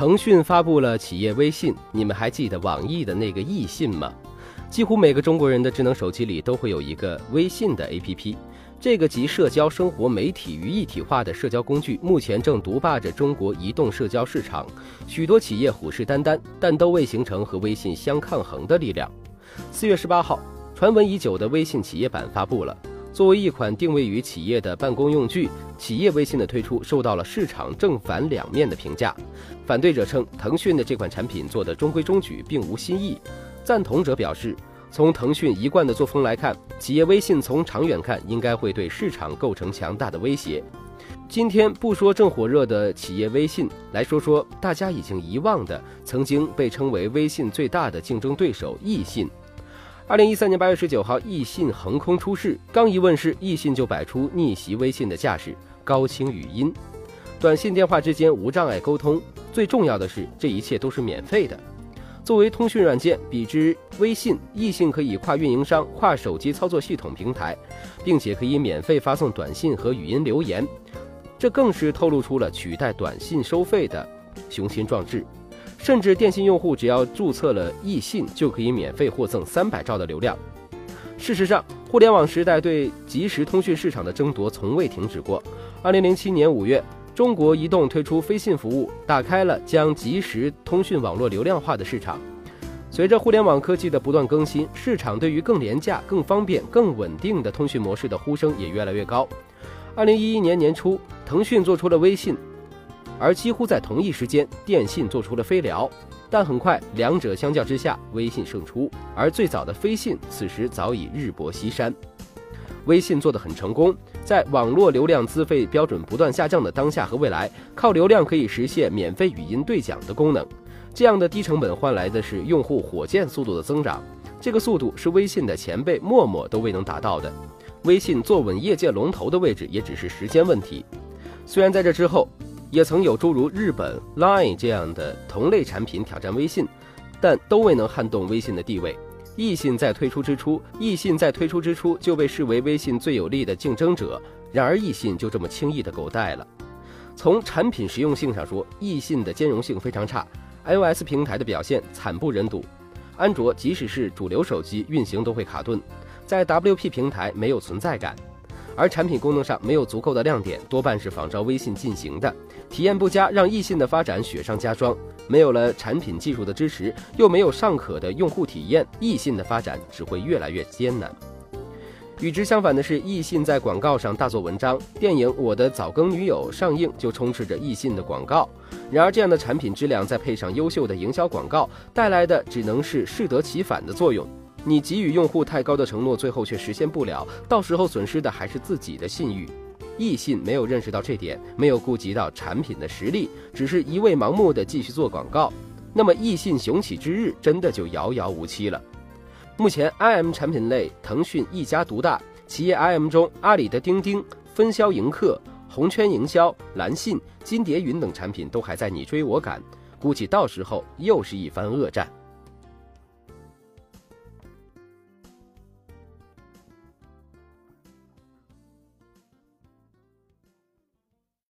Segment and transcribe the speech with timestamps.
[0.00, 4.10] 腾讯发布了企业微信，你们还记得网易的那个易信吗？
[4.70, 8.34] 几乎每个中国人的智能手机里都会有一个微信的 APP。
[8.80, 14.66] 这个集社交、生活、媒体于一体化的社交工具，目前正独霸着中国移动社交市场。
[15.06, 19.06] 许多企业虎视眈眈，但都未形成和微信相抗衡的力量。
[19.70, 20.40] 四月十八号，
[20.74, 22.74] 传闻已久的微信企业版发布了。
[23.12, 29.14] 作为一款定位于企业的办公用具，企业微信的推出受到了市场正反两面的评价。
[29.66, 33.16] 反对者称，腾讯的这款产品做的中规中矩，并无新意；
[33.64, 34.54] 赞同者表示，
[34.90, 40.62] 从腾讯一贯的作风来看，企业微信从长远看应该会对市场构成强大的威胁。
[41.28, 49.28] 今天不说正火热的企业微信，来说说大家已经遗忘的曾经被称为微信最大的竞争对手易信。
[50.10, 56.74] 二零一三年八月十九号，易信横空出世，刚一问世，易信就摆出逆袭微信的架势，高清语音、
[57.38, 59.22] 短信、电话之间无障碍沟通。
[59.52, 61.56] 最重要的是，这一切都是免费的。
[62.24, 67.56] 作为通讯软件，比之微信，易信可以跨运营商、跨手机操作系统平台，
[68.04, 70.66] 并且可以免费发送短信和语音留言，
[71.38, 74.08] 这更是透露出了取代短信收费的
[74.48, 75.24] 雄心壮志。
[75.82, 80.36] 甚至电信用户只要注册了易信，就可以免费获赠三百兆的流量。
[81.16, 85.42] 事实上，互联网时代对即时通讯市场的争夺从未停止过。
[85.82, 92.20] 二零零七年五月，中国移动推出飞信服务，打开了将即时通讯网络流量化的市场。
[92.90, 99.26] 随着互联网科技的不断更新，市场对于更廉价、更方便、更稳定的通讯模式的呼声也越来越高。
[99.96, 102.36] 二零一一年年初，腾讯做出了微信。
[103.20, 105.88] 而几乎在同一时间，电信做出了飞聊，
[106.30, 108.90] 但很快两者相较之下，微信胜出。
[109.14, 111.94] 而最早的飞信此时早已日薄西山。
[112.86, 120.44] 微信做得很成功，在网络流量资费标准不断下降的当下和未来，靠流量可以实现免费语音对讲的功能。
[120.94, 124.02] 这样的低成本换来的是用户火箭速度的增长，
[124.40, 127.30] 这个速度是微信的前辈陌陌都未能达到的。
[127.84, 130.84] 微信坐稳业界龙头的位置也只是时间问题。
[131.44, 132.26] 虽然在这之后。
[132.70, 136.66] 也曾有诸如日本 Line 这样的同类产品挑战微信，
[137.20, 138.96] 但都未能撼动微信的地位。
[139.36, 144.20] 易信在推出之初，易信在推出之初就被视为微信最有力的竞争者。
[144.52, 146.46] 然而，易信就这么轻易的狗带了。
[147.16, 150.26] 从产品实用性上说，易信的兼容性非常差
[150.64, 152.64] ，iOS 平台的表现惨不忍睹，
[153.16, 155.80] 安卓即使是主流手机运行都会卡顿，
[156.26, 158.14] 在 WP 平台没有存在感。
[158.80, 162.34] 而产品功能上没有足够的亮点，多半是仿照微信进行的，
[162.70, 164.96] 体验不佳，让易信的发展雪上加霜。
[165.28, 171.14] 没有了产品技术的支持，又没有尚可的用户体验，易信的发展只会越来越艰难。
[172.20, 178.48] 与之相反的是，易信在广告上大做文章，电影《我的早更女友》上映就充斥着易信的广告。
[178.90, 184.26] 然而，这样的产品质量再配上优秀的营销广告，带来的只能是适得其反的作用。
[184.64, 189.48] 你给予用户太高的承诺，最后却实现不了，到时候损失的还是自己的信誉。
[189.98, 195.52] 易信没有认识到这点，没有顾及到产品的实力，只是一味盲目的继续做广告，
[195.92, 198.80] 那么易信雄起之日真的就遥遥无期了。
[199.58, 205.38] 目前 IM 产品类，腾讯一家独大，企业 IM 中，阿里的钉钉、分销迎客、
[205.68, 209.62] 红圈营销、蓝信、金蝶云等产品都还在你追我赶，
[210.00, 212.10] 估计到时候又是一番恶战。